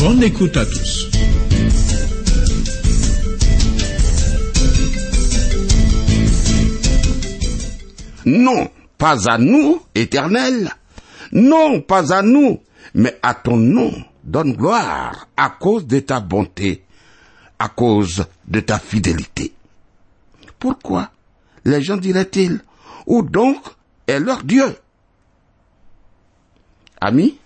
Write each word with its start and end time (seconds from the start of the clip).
Bonne 0.00 0.22
écoute 0.22 0.56
à 0.56 0.64
tous. 0.64 1.10
Non, 8.24 8.70
pas 8.96 9.30
à 9.30 9.36
nous, 9.36 9.82
éternel. 9.94 10.70
Non, 11.32 11.82
pas 11.82 12.14
à 12.14 12.22
nous, 12.22 12.60
mais 12.94 13.18
à 13.22 13.34
ton 13.34 13.58
nom. 13.58 13.92
Donne 14.24 14.54
gloire 14.54 15.28
à 15.36 15.50
cause 15.50 15.86
de 15.86 16.00
ta 16.00 16.20
bonté, 16.20 16.82
à 17.58 17.68
cause 17.68 18.24
de 18.48 18.60
ta 18.60 18.78
fidélité. 18.78 19.52
Pourquoi 20.58 21.10
les 21.66 21.82
gens 21.82 21.98
diraient-ils, 21.98 22.60
où 23.06 23.22
donc 23.22 23.58
est 24.06 24.20
leur 24.20 24.44
Dieu? 24.44 24.76
Ami, 27.02 27.39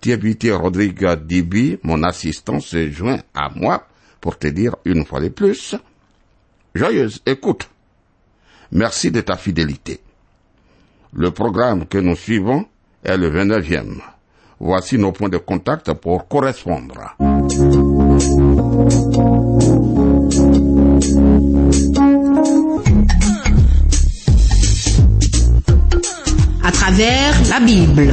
Thierry 0.00 0.36
Rodrigue 0.52 1.06
Dibi, 1.26 1.78
mon 1.82 2.02
assistant, 2.02 2.60
se 2.60 2.90
joint 2.90 3.18
à 3.34 3.50
moi 3.54 3.86
pour 4.20 4.38
te 4.38 4.46
dire 4.48 4.76
une 4.84 5.04
fois 5.04 5.20
de 5.20 5.28
plus, 5.28 5.74
joyeuse 6.74 7.20
écoute. 7.26 7.68
Merci 8.72 9.10
de 9.10 9.20
ta 9.20 9.36
fidélité. 9.36 10.00
Le 11.12 11.30
programme 11.30 11.86
que 11.86 11.98
nous 11.98 12.16
suivons 12.16 12.66
est 13.02 13.16
le 13.16 13.30
29e. 13.30 14.00
Voici 14.60 14.98
nos 14.98 15.12
points 15.12 15.28
de 15.28 15.38
contact 15.38 15.92
pour 15.94 16.28
correspondre. 16.28 17.16
À 26.62 26.72
travers 26.72 27.34
la 27.48 27.60
Bible. 27.60 28.12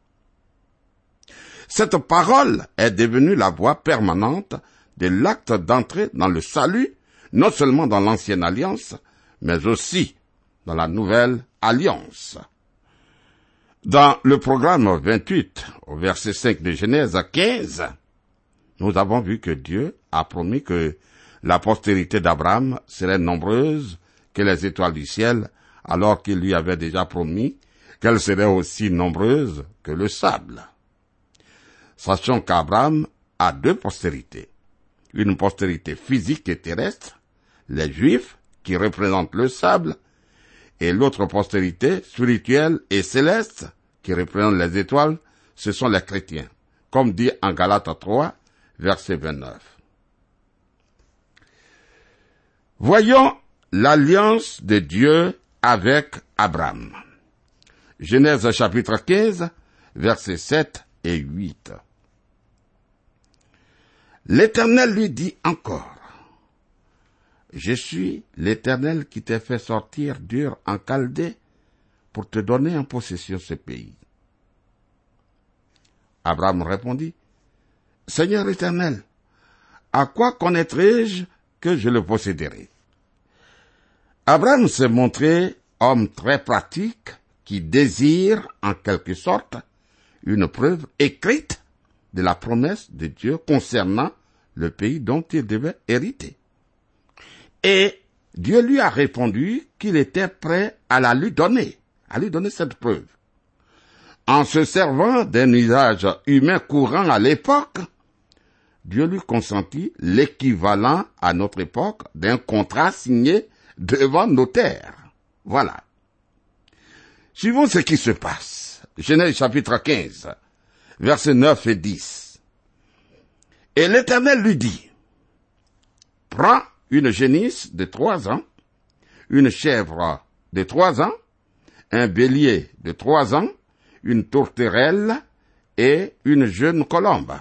Cette 1.66 1.96
parole 1.96 2.64
est 2.76 2.92
devenue 2.92 3.34
la 3.34 3.50
voie 3.50 3.82
permanente 3.82 4.54
de 4.98 5.06
l'acte 5.06 5.52
d'entrée 5.52 6.10
dans 6.12 6.28
le 6.28 6.40
salut, 6.40 6.94
non 7.32 7.50
seulement 7.50 7.86
dans 7.86 8.00
l'ancienne 8.00 8.42
alliance, 8.42 8.96
mais 9.40 9.66
aussi 9.66 10.16
dans 10.66 10.74
la 10.74 10.88
nouvelle 10.88 11.44
alliance. 11.62 12.36
Dans 13.84 14.18
le 14.24 14.38
programme 14.38 14.88
28, 14.98 15.66
au 15.86 15.96
verset 15.96 16.32
5 16.32 16.62
de 16.62 16.72
Genèse 16.72 17.16
15, 17.32 17.84
nous 18.80 18.98
avons 18.98 19.20
vu 19.20 19.38
que 19.38 19.52
Dieu 19.52 19.96
a 20.10 20.24
promis 20.24 20.62
que 20.62 20.96
la 21.44 21.60
postérité 21.60 22.20
d'Abraham 22.20 22.80
serait 22.86 23.18
nombreuse 23.18 23.98
que 24.34 24.42
les 24.42 24.66
étoiles 24.66 24.92
du 24.92 25.06
ciel, 25.06 25.48
alors 25.84 26.22
qu'il 26.22 26.40
lui 26.40 26.54
avait 26.54 26.76
déjà 26.76 27.04
promis 27.04 27.56
qu'elle 28.00 28.20
serait 28.20 28.44
aussi 28.44 28.90
nombreuse 28.90 29.64
que 29.82 29.92
le 29.92 30.08
sable. 30.08 30.62
Sachant 31.96 32.40
qu'Abraham 32.40 33.06
a 33.38 33.52
deux 33.52 33.74
postérités. 33.74 34.48
Une 35.14 35.36
postérité 35.36 35.96
physique 35.96 36.48
et 36.48 36.58
terrestre, 36.58 37.18
les 37.68 37.92
Juifs, 37.92 38.38
qui 38.62 38.76
représentent 38.76 39.34
le 39.34 39.48
sable, 39.48 39.96
et 40.80 40.92
l'autre 40.92 41.26
postérité 41.26 42.02
spirituelle 42.02 42.80
et 42.90 43.02
céleste, 43.02 43.66
qui 44.02 44.14
représente 44.14 44.54
les 44.54 44.78
étoiles, 44.78 45.18
ce 45.54 45.72
sont 45.72 45.88
les 45.88 46.02
chrétiens, 46.02 46.48
comme 46.90 47.12
dit 47.12 47.30
en 47.42 47.52
Galates 47.52 47.98
3, 47.98 48.34
verset 48.78 49.16
29. 49.16 49.78
Voyons 52.78 53.36
l'alliance 53.72 54.62
de 54.62 54.78
Dieu 54.78 55.38
avec 55.62 56.14
Abraham. 56.36 56.92
Genèse 57.98 58.48
chapitre 58.52 58.96
15, 59.04 59.50
versets 59.96 60.36
7 60.36 60.84
et 61.02 61.16
8. 61.16 61.72
L'Éternel 64.28 64.92
lui 64.92 65.08
dit 65.08 65.34
encore, 65.42 65.94
Je 67.54 67.72
suis 67.72 68.22
l'Éternel 68.36 69.06
qui 69.06 69.22
t'ai 69.22 69.40
fait 69.40 69.58
sortir 69.58 70.20
dur 70.20 70.58
en 70.66 70.76
Chaldée 70.86 71.34
pour 72.12 72.28
te 72.28 72.38
donner 72.38 72.76
en 72.76 72.84
possession 72.84 73.38
ce 73.38 73.54
pays. 73.54 73.94
Abraham 76.24 76.60
répondit, 76.60 77.14
Seigneur 78.06 78.46
Éternel, 78.50 79.02
à 79.94 80.04
quoi 80.04 80.32
connaîtrai-je 80.32 81.24
que 81.58 81.78
je 81.78 81.88
le 81.88 82.04
posséderai? 82.04 82.68
Abraham 84.26 84.68
s'est 84.68 84.88
montré 84.88 85.56
homme 85.80 86.08
très 86.10 86.44
pratique 86.44 87.10
qui 87.46 87.62
désire 87.62 88.46
en 88.62 88.74
quelque 88.74 89.14
sorte 89.14 89.56
une 90.24 90.48
preuve 90.48 90.86
écrite 90.98 91.62
de 92.12 92.20
la 92.20 92.34
promesse 92.34 92.90
de 92.90 93.06
Dieu 93.06 93.38
concernant 93.38 94.10
le 94.58 94.70
pays 94.70 95.00
dont 95.00 95.24
il 95.32 95.46
devait 95.46 95.76
hériter. 95.86 96.36
Et 97.62 98.00
Dieu 98.34 98.60
lui 98.60 98.80
a 98.80 98.88
répondu 98.88 99.68
qu'il 99.78 99.96
était 99.96 100.28
prêt 100.28 100.76
à 100.88 101.00
la 101.00 101.14
lui 101.14 101.30
donner, 101.30 101.78
à 102.10 102.18
lui 102.18 102.30
donner 102.30 102.50
cette 102.50 102.74
preuve. 102.74 103.06
En 104.26 104.44
se 104.44 104.64
servant 104.64 105.24
d'un 105.24 105.52
usage 105.52 106.06
humain 106.26 106.58
courant 106.58 107.08
à 107.08 107.18
l'époque, 107.18 107.78
Dieu 108.84 109.06
lui 109.06 109.20
consentit 109.20 109.92
l'équivalent 109.98 111.04
à 111.20 111.32
notre 111.32 111.60
époque 111.60 112.02
d'un 112.14 112.36
contrat 112.36 112.90
signé 112.92 113.48
devant 113.78 114.26
notaire. 114.26 114.94
Voilà. 115.44 115.84
Suivons 117.32 117.66
ce 117.66 117.78
qui 117.78 117.96
se 117.96 118.10
passe. 118.10 118.82
Genèse 118.96 119.36
chapitre 119.36 119.78
15, 119.78 120.28
versets 120.98 121.34
9 121.34 121.66
et 121.68 121.76
10. 121.76 122.27
Et 123.76 123.88
l'Éternel 123.88 124.42
lui 124.42 124.56
dit, 124.56 124.90
Prends 126.30 126.62
une 126.90 127.10
génisse 127.10 127.74
de 127.74 127.84
trois 127.84 128.28
ans, 128.28 128.42
une 129.30 129.50
chèvre 129.50 130.24
de 130.52 130.62
trois 130.62 131.00
ans, 131.00 131.12
un 131.90 132.06
bélier 132.06 132.70
de 132.80 132.92
trois 132.92 133.34
ans, 133.34 133.48
une 134.02 134.24
tourterelle 134.24 135.22
et 135.76 136.14
une 136.24 136.46
jeune 136.46 136.84
colombe. 136.84 137.34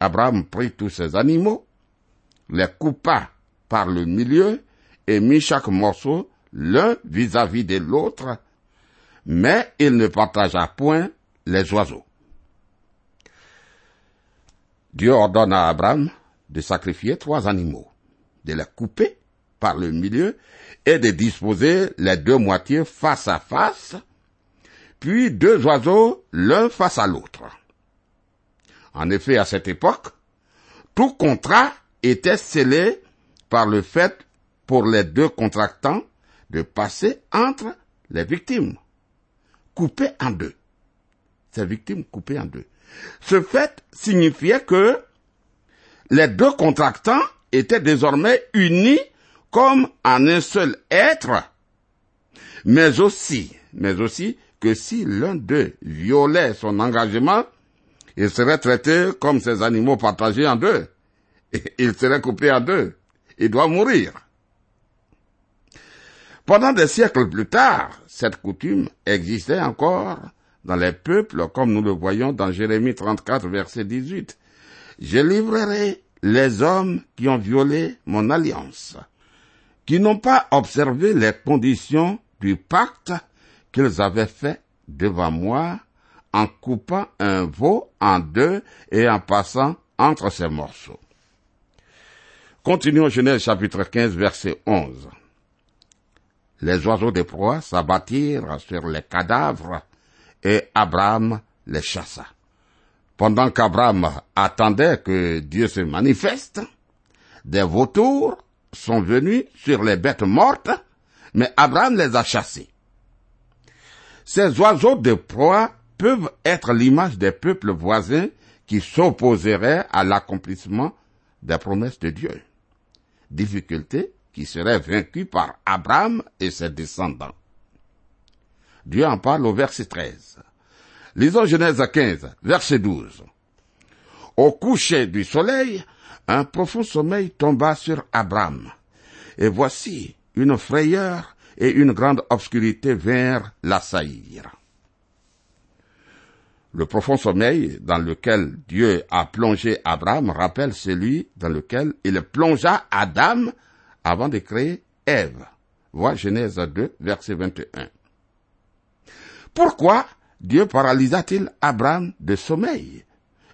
Abraham 0.00 0.44
prit 0.44 0.72
tous 0.72 0.90
ces 0.90 1.16
animaux, 1.16 1.66
les 2.50 2.66
coupa 2.78 3.30
par 3.68 3.86
le 3.86 4.04
milieu 4.04 4.62
et 5.06 5.20
mit 5.20 5.40
chaque 5.40 5.68
morceau 5.68 6.30
l'un 6.52 6.96
vis-à-vis 7.04 7.64
de 7.64 7.76
l'autre, 7.78 8.38
mais 9.26 9.72
il 9.78 9.96
ne 9.96 10.06
partagea 10.06 10.66
point 10.76 11.10
les 11.46 11.72
oiseaux. 11.72 12.04
Dieu 14.98 15.12
ordonne 15.12 15.52
à 15.52 15.68
Abraham 15.68 16.10
de 16.50 16.60
sacrifier 16.60 17.16
trois 17.16 17.46
animaux, 17.46 17.86
de 18.44 18.54
les 18.54 18.64
couper 18.74 19.16
par 19.60 19.76
le 19.76 19.92
milieu 19.92 20.36
et 20.84 20.98
de 20.98 21.10
disposer 21.12 21.90
les 21.98 22.16
deux 22.16 22.36
moitiés 22.36 22.84
face 22.84 23.28
à 23.28 23.38
face, 23.38 23.94
puis 24.98 25.30
deux 25.30 25.64
oiseaux 25.64 26.24
l'un 26.32 26.68
face 26.68 26.98
à 26.98 27.06
l'autre. 27.06 27.44
En 28.92 29.08
effet, 29.10 29.38
à 29.38 29.44
cette 29.44 29.68
époque, 29.68 30.08
tout 30.96 31.14
contrat 31.14 31.72
était 32.02 32.36
scellé 32.36 33.00
par 33.48 33.66
le 33.66 33.82
fait 33.82 34.26
pour 34.66 34.84
les 34.84 35.04
deux 35.04 35.28
contractants 35.28 36.02
de 36.50 36.62
passer 36.62 37.20
entre 37.30 37.72
les 38.10 38.24
victimes, 38.24 38.74
coupées 39.76 40.10
en 40.18 40.32
deux. 40.32 40.56
Ces 41.52 41.66
victimes 41.66 42.04
coupées 42.04 42.40
en 42.40 42.46
deux. 42.46 42.66
Ce 43.20 43.40
fait 43.40 43.82
signifiait 43.92 44.60
que 44.60 44.98
les 46.10 46.28
deux 46.28 46.52
contractants 46.52 47.20
étaient 47.52 47.80
désormais 47.80 48.42
unis 48.54 49.00
comme 49.50 49.88
en 50.04 50.26
un 50.26 50.40
seul 50.40 50.76
être, 50.90 51.42
mais 52.64 53.00
aussi, 53.00 53.54
mais 53.72 54.00
aussi 54.00 54.36
que 54.60 54.74
si 54.74 55.04
l'un 55.04 55.34
d'eux 55.34 55.74
violait 55.82 56.54
son 56.54 56.80
engagement, 56.80 57.44
il 58.16 58.30
serait 58.30 58.58
traité 58.58 59.10
comme 59.20 59.40
ces 59.40 59.62
animaux 59.62 59.96
partagés 59.96 60.46
en 60.46 60.56
deux. 60.56 60.88
Il 61.78 61.94
serait 61.94 62.20
coupé 62.20 62.50
en 62.50 62.60
deux. 62.60 62.96
Il 63.38 63.48
doit 63.48 63.68
mourir. 63.68 64.12
Pendant 66.44 66.72
des 66.72 66.88
siècles 66.88 67.28
plus 67.28 67.46
tard, 67.46 67.90
cette 68.06 68.42
coutume 68.42 68.88
existait 69.06 69.60
encore 69.60 70.18
dans 70.68 70.76
les 70.76 70.92
peuples, 70.92 71.48
comme 71.48 71.72
nous 71.72 71.80
le 71.80 71.92
voyons 71.92 72.34
dans 72.34 72.52
Jérémie 72.52 72.94
34, 72.94 73.48
verset 73.48 73.84
18. 73.84 74.38
Je 75.00 75.18
livrerai 75.18 76.02
les 76.22 76.60
hommes 76.60 77.00
qui 77.16 77.26
ont 77.26 77.38
violé 77.38 77.96
mon 78.04 78.28
alliance, 78.28 78.98
qui 79.86 79.98
n'ont 79.98 80.18
pas 80.18 80.46
observé 80.50 81.14
les 81.14 81.32
conditions 81.32 82.18
du 82.40 82.56
pacte 82.56 83.14
qu'ils 83.72 84.02
avaient 84.02 84.26
fait 84.26 84.60
devant 84.86 85.30
moi 85.30 85.80
en 86.34 86.46
coupant 86.46 87.06
un 87.18 87.46
veau 87.46 87.90
en 87.98 88.18
deux 88.18 88.62
et 88.92 89.08
en 89.08 89.20
passant 89.20 89.74
entre 89.96 90.30
ses 90.30 90.48
morceaux. 90.48 91.00
Continuons 92.62 93.08
Genèse 93.08 93.42
chapitre 93.42 93.84
15 93.84 94.14
verset 94.14 94.60
11. 94.66 95.08
Les 96.60 96.86
oiseaux 96.86 97.12
de 97.12 97.22
proie 97.22 97.62
s'abattirent 97.62 98.60
sur 98.60 98.86
les 98.86 99.02
cadavres 99.02 99.80
et 100.42 100.64
Abraham 100.74 101.40
les 101.66 101.82
chassa. 101.82 102.26
Pendant 103.16 103.50
qu'Abraham 103.50 104.10
attendait 104.36 104.98
que 104.98 105.40
Dieu 105.40 105.68
se 105.68 105.80
manifeste, 105.80 106.60
des 107.44 107.62
vautours 107.62 108.38
sont 108.72 109.00
venus 109.00 109.44
sur 109.56 109.82
les 109.82 109.96
bêtes 109.96 110.22
mortes, 110.22 110.70
mais 111.34 111.52
Abraham 111.56 111.96
les 111.96 112.14
a 112.14 112.22
chassés. 112.22 112.68
Ces 114.24 114.60
oiseaux 114.60 114.96
de 114.96 115.14
proie 115.14 115.72
peuvent 115.96 116.30
être 116.44 116.72
l'image 116.72 117.18
des 117.18 117.32
peuples 117.32 117.72
voisins 117.72 118.28
qui 118.66 118.80
s'opposeraient 118.80 119.86
à 119.90 120.04
l'accomplissement 120.04 120.94
des 121.42 121.58
promesses 121.58 121.98
de 121.98 122.10
Dieu. 122.10 122.42
Difficulté 123.30 124.12
qui 124.32 124.46
serait 124.46 124.78
vaincue 124.78 125.24
par 125.24 125.58
Abraham 125.66 126.22
et 126.38 126.50
ses 126.50 126.70
descendants. 126.70 127.34
Dieu 128.88 129.04
en 129.04 129.18
parle 129.18 129.44
au 129.46 129.52
verset 129.52 129.84
13. 129.84 130.38
Lisons 131.14 131.44
Genèse 131.44 131.82
15, 131.92 132.30
verset 132.42 132.78
12. 132.78 133.22
Au 134.38 134.52
coucher 134.52 135.06
du 135.06 135.24
soleil, 135.24 135.84
un 136.26 136.44
profond 136.44 136.82
sommeil 136.82 137.30
tomba 137.30 137.74
sur 137.74 138.06
Abraham. 138.12 138.70
Et 139.36 139.48
voici, 139.48 140.16
une 140.36 140.56
frayeur 140.56 141.36
et 141.58 141.70
une 141.70 141.92
grande 141.92 142.22
obscurité 142.30 142.94
vinrent 142.94 143.52
l'assaillir. 143.62 144.56
Le 146.72 146.86
profond 146.86 147.18
sommeil 147.18 147.78
dans 147.82 147.98
lequel 147.98 148.56
Dieu 148.68 149.02
a 149.10 149.26
plongé 149.26 149.78
Abraham 149.84 150.30
rappelle 150.30 150.72
celui 150.72 151.28
dans 151.36 151.50
lequel 151.50 151.92
il 152.04 152.22
plongea 152.22 152.86
Adam 152.90 153.52
avant 154.02 154.30
de 154.30 154.38
créer 154.38 154.82
Ève. 155.04 155.44
Vois 155.92 156.14
Genèse 156.14 156.56
2, 156.56 156.94
verset 157.00 157.34
21. 157.34 157.88
Pourquoi 159.58 160.06
Dieu 160.40 160.66
paralysa-t-il 160.66 161.50
Abraham 161.60 162.12
de 162.20 162.36
sommeil, 162.36 163.04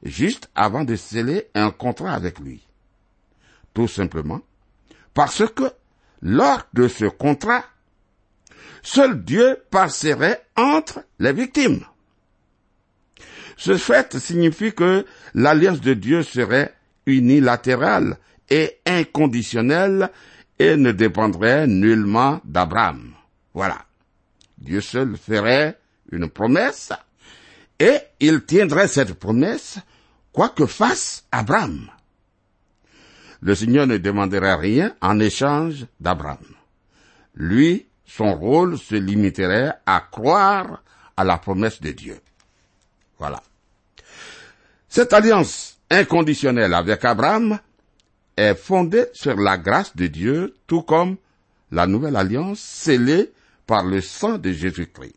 juste 0.03 0.51
avant 0.55 0.85
de 0.85 0.97
sceller 0.97 1.47
un 1.55 1.71
contrat 1.71 2.13
avec 2.13 2.41
lui? 2.41 2.61
Tout 3.73 3.89
simplement 3.89 4.43
parce 5.15 5.45
que, 5.47 5.63
lors 6.21 6.67
de 6.75 6.89
ce 6.89 7.07
contrat, 7.07 7.65
seul 8.83 9.25
Dieu 9.25 9.63
passerait 9.71 10.45
entre 10.57 11.03
les 11.21 11.33
victimes. 11.33 11.87
Ce 13.57 13.79
fait 13.79 14.19
signifie 14.19 14.75
que 14.75 15.07
l'alliance 15.33 15.81
de 15.81 15.95
Dieu 15.95 16.23
serait 16.23 16.75
unilatérale 17.07 18.19
et 18.51 18.79
inconditionnelle 18.85 20.11
et 20.59 20.77
ne 20.77 20.93
dépendrait 20.93 21.67
nullement 21.67 22.43
d'Abraham. 22.45 23.15
Voilà. 23.55 23.87
Dieu 24.59 24.83
seul 24.83 25.17
ferait 25.17 25.79
une 26.11 26.29
promesse 26.29 26.93
et 27.79 27.99
il 28.21 28.45
tiendrait 28.45 28.89
cette 28.89 29.15
promesse 29.15 29.79
quoi 30.33 30.49
que 30.49 30.67
fasse 30.67 31.25
Abraham. 31.33 31.91
Le 33.41 33.55
Seigneur 33.55 33.87
ne 33.87 33.99
demanderait 33.99 34.55
rien 34.55 34.95
en 35.01 35.21
échange 35.21 35.87
d'Abraham. 36.01 36.39
Lui, 37.35 37.87
son 38.07 38.35
rôle 38.35 38.79
se 38.79 38.95
limiterait 38.95 39.73
à 39.87 40.01
croire 40.01 40.83
à 41.17 41.25
la 41.25 41.39
promesse 41.39 41.81
de 41.81 41.91
Dieu. 41.91 42.19
Voilà. 43.19 43.43
Cette 44.89 45.13
alliance 45.13 45.79
inconditionnelle 45.91 46.75
avec 46.75 47.05
Abraham 47.05 47.59
est 48.37 48.55
fondée 48.55 49.07
sur 49.13 49.37
la 49.37 49.59
grâce 49.59 49.95
de 49.95 50.07
Dieu, 50.07 50.55
tout 50.67 50.83
comme 50.83 51.17
la 51.71 51.87
nouvelle 51.87 52.17
alliance 52.17 52.61
scellée 52.61 53.33
par 53.67 53.85
le 53.85 54.01
sang 54.01 54.39
de 54.39 54.53
Jésus-Christ. 54.53 55.15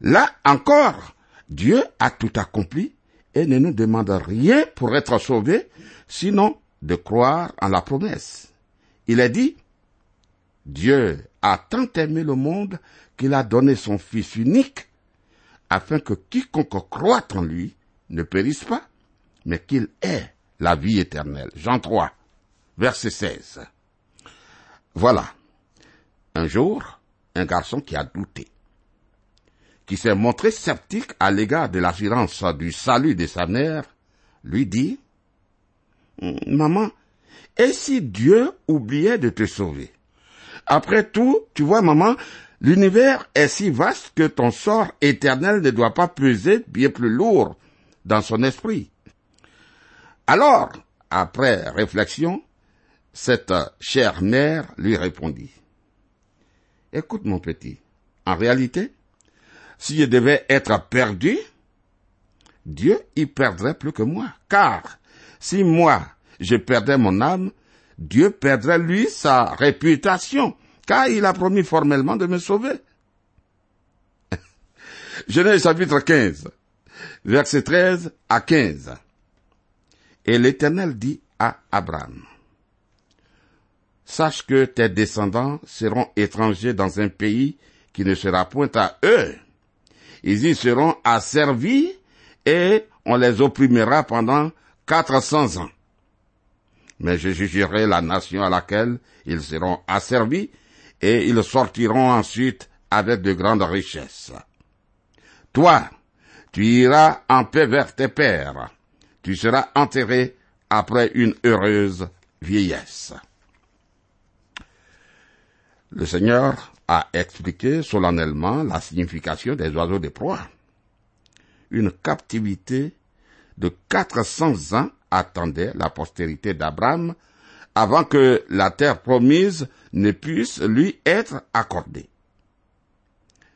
Là 0.00 0.30
encore, 0.44 1.14
Dieu 1.48 1.82
a 1.98 2.10
tout 2.10 2.32
accompli 2.36 2.94
et 3.34 3.46
ne 3.46 3.58
nous 3.58 3.72
demande 3.72 4.10
rien 4.10 4.64
pour 4.76 4.94
être 4.96 5.18
sauvés, 5.18 5.68
sinon 6.06 6.58
de 6.82 6.94
croire 6.94 7.52
en 7.60 7.68
la 7.68 7.82
promesse. 7.82 8.52
Il 9.06 9.20
est 9.20 9.30
dit, 9.30 9.56
Dieu 10.66 11.24
a 11.42 11.58
tant 11.58 11.86
aimé 11.94 12.22
le 12.22 12.34
monde 12.34 12.78
qu'il 13.16 13.34
a 13.34 13.42
donné 13.42 13.74
son 13.74 13.98
Fils 13.98 14.36
unique, 14.36 14.88
afin 15.70 15.98
que 15.98 16.14
quiconque 16.14 16.88
croit 16.88 17.26
en 17.34 17.42
lui 17.42 17.74
ne 18.10 18.22
périsse 18.22 18.64
pas, 18.64 18.82
mais 19.44 19.58
qu'il 19.58 19.88
ait 20.02 20.32
la 20.60 20.76
vie 20.76 20.98
éternelle. 20.98 21.50
Jean 21.54 21.78
3, 21.80 22.12
verset 22.76 23.10
16. 23.10 23.60
Voilà. 24.94 25.24
Un 26.34 26.46
jour, 26.46 27.00
un 27.34 27.44
garçon 27.44 27.80
qui 27.80 27.96
a 27.96 28.04
douté, 28.04 28.48
qui 29.88 29.96
s'est 29.96 30.14
montré 30.14 30.50
sceptique 30.50 31.12
à 31.18 31.30
l'égard 31.30 31.70
de 31.70 31.80
l'assurance 31.80 32.44
du 32.58 32.70
salut 32.72 33.14
de 33.14 33.26
sa 33.26 33.46
mère, 33.46 33.84
lui 34.44 34.66
dit, 34.66 35.00
Maman, 36.46 36.90
et 37.56 37.72
si 37.72 38.02
Dieu 38.02 38.52
oubliait 38.68 39.18
de 39.18 39.30
te 39.30 39.46
sauver? 39.46 39.90
Après 40.66 41.08
tout, 41.08 41.40
tu 41.54 41.62
vois, 41.62 41.80
maman, 41.80 42.16
l'univers 42.60 43.30
est 43.34 43.48
si 43.48 43.70
vaste 43.70 44.12
que 44.14 44.26
ton 44.26 44.50
sort 44.50 44.92
éternel 45.00 45.62
ne 45.62 45.70
doit 45.70 45.94
pas 45.94 46.08
peser 46.08 46.64
bien 46.68 46.90
plus 46.90 47.10
lourd 47.10 47.56
dans 48.04 48.20
son 48.20 48.42
esprit. 48.42 48.90
Alors, 50.26 50.70
après 51.10 51.66
réflexion, 51.70 52.42
cette 53.14 53.54
chère 53.80 54.22
mère 54.22 54.70
lui 54.76 54.96
répondit, 54.96 55.50
Écoute 56.92 57.24
mon 57.24 57.38
petit, 57.38 57.78
en 58.26 58.36
réalité, 58.36 58.92
si 59.78 59.96
je 59.96 60.04
devais 60.04 60.44
être 60.48 60.88
perdu, 60.88 61.38
Dieu 62.66 63.00
y 63.16 63.26
perdrait 63.26 63.74
plus 63.74 63.92
que 63.92 64.02
moi, 64.02 64.28
car 64.48 64.98
si 65.40 65.64
moi 65.64 66.02
je 66.40 66.56
perdais 66.56 66.98
mon 66.98 67.20
âme, 67.20 67.50
Dieu 67.96 68.30
perdrait 68.30 68.78
lui 68.78 69.08
sa 69.08 69.54
réputation, 69.54 70.56
car 70.86 71.08
il 71.08 71.24
a 71.24 71.32
promis 71.32 71.64
formellement 71.64 72.16
de 72.16 72.26
me 72.26 72.38
sauver. 72.38 72.74
Genèse 75.28 75.62
chapitre 75.62 76.00
15, 76.00 76.48
verset 77.24 77.62
13 77.62 78.12
à 78.28 78.40
15. 78.40 78.94
Et 80.26 80.38
l'Éternel 80.38 80.98
dit 80.98 81.20
à 81.38 81.60
Abraham, 81.72 82.22
Sache 84.04 84.46
que 84.46 84.64
tes 84.64 84.88
descendants 84.88 85.60
seront 85.66 86.08
étrangers 86.16 86.72
dans 86.72 86.98
un 86.98 87.08
pays 87.08 87.58
qui 87.92 88.04
ne 88.04 88.14
sera 88.14 88.48
point 88.48 88.70
à 88.74 88.96
eux. 89.04 89.34
Ils 90.22 90.46
y 90.46 90.54
seront 90.54 90.96
asservis 91.04 91.92
et 92.44 92.84
on 93.04 93.16
les 93.16 93.40
opprimera 93.40 94.02
pendant 94.02 94.50
quatre 94.86 95.22
cents 95.22 95.56
ans. 95.56 95.70
Mais 97.00 97.18
je 97.18 97.30
jugerai 97.30 97.86
la 97.86 98.00
nation 98.00 98.42
à 98.42 98.50
laquelle 98.50 98.98
ils 99.24 99.42
seront 99.42 99.80
asservis 99.86 100.50
et 101.00 101.26
ils 101.26 101.44
sortiront 101.44 102.10
ensuite 102.10 102.68
avec 102.90 103.22
de 103.22 103.32
grandes 103.32 103.62
richesses. 103.62 104.32
Toi, 105.52 105.88
tu 106.52 106.64
iras 106.64 107.22
en 107.28 107.44
paix 107.44 107.66
vers 107.66 107.94
tes 107.94 108.08
pères. 108.08 108.70
Tu 109.22 109.36
seras 109.36 109.68
enterré 109.74 110.36
après 110.70 111.10
une 111.14 111.34
heureuse 111.44 112.08
vieillesse. 112.40 113.12
Le 115.90 116.04
Seigneur 116.04 116.72
a 116.86 117.08
expliqué 117.12 117.82
solennellement 117.82 118.62
la 118.62 118.80
signification 118.80 119.54
des 119.54 119.70
oiseaux 119.70 119.98
de 119.98 120.08
proie. 120.08 120.40
Une 121.70 121.90
captivité 121.90 122.94
de 123.56 123.74
quatre 123.88 124.24
cents 124.24 124.74
ans 124.74 124.90
attendait 125.10 125.72
la 125.74 125.90
postérité 125.90 126.54
d'Abraham 126.54 127.14
avant 127.74 128.04
que 128.04 128.44
la 128.50 128.70
terre 128.70 129.00
promise 129.00 129.68
ne 129.92 130.10
puisse 130.10 130.60
lui 130.60 130.98
être 131.06 131.42
accordée. 131.54 132.08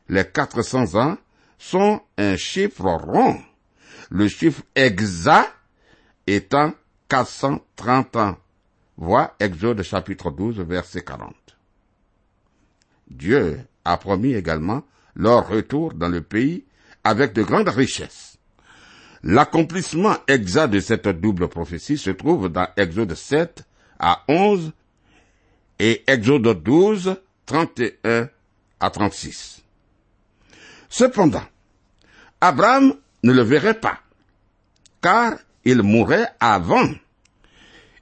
Les 0.09 0.27
quatre 0.27 0.62
cents 0.62 0.95
ans 0.95 1.17
sont 1.59 2.01
un 2.19 2.37
chiffre 2.37 2.85
rond, 2.85 3.41
le 4.11 4.29
chiffre 4.29 4.62
exact 4.75 5.53
étant 6.27 6.73
430 7.09 8.17
ans. 8.17 8.37
Vois 8.97 9.35
Exode 9.39 9.83
chapitre 9.83 10.31
12 10.31 10.61
verset 10.61 11.03
40. 11.03 11.42
Dieu 13.12 13.61
a 13.85 13.97
promis 13.97 14.35
également 14.35 14.83
leur 15.14 15.49
retour 15.49 15.95
dans 15.95 16.09
le 16.09 16.23
pays 16.23 16.64
avec 17.04 17.33
de 17.33 17.42
grandes 17.42 17.69
richesses. 17.69 18.38
L'accomplissement 19.23 20.16
exact 20.26 20.69
de 20.69 20.81
cette 20.81 21.09
double 21.09 21.49
prophétie 21.49 21.99
se 21.99 22.11
trouve 22.11 22.49
dans 22.49 22.66
Exode 22.76 23.14
7 23.14 23.64
à 23.99 24.23
11 24.28 24.73
et 25.78 26.02
Exode 26.07 26.62
12, 26.62 27.16
31 27.47 28.28
à 28.81 28.90
36. 28.90 29.62
Cependant, 30.88 31.45
Abraham 32.40 32.95
ne 33.23 33.33
le 33.33 33.42
verrait 33.42 33.78
pas, 33.78 34.00
car 35.00 35.35
il 35.64 35.83
mourrait 35.83 36.28
avant. 36.40 36.88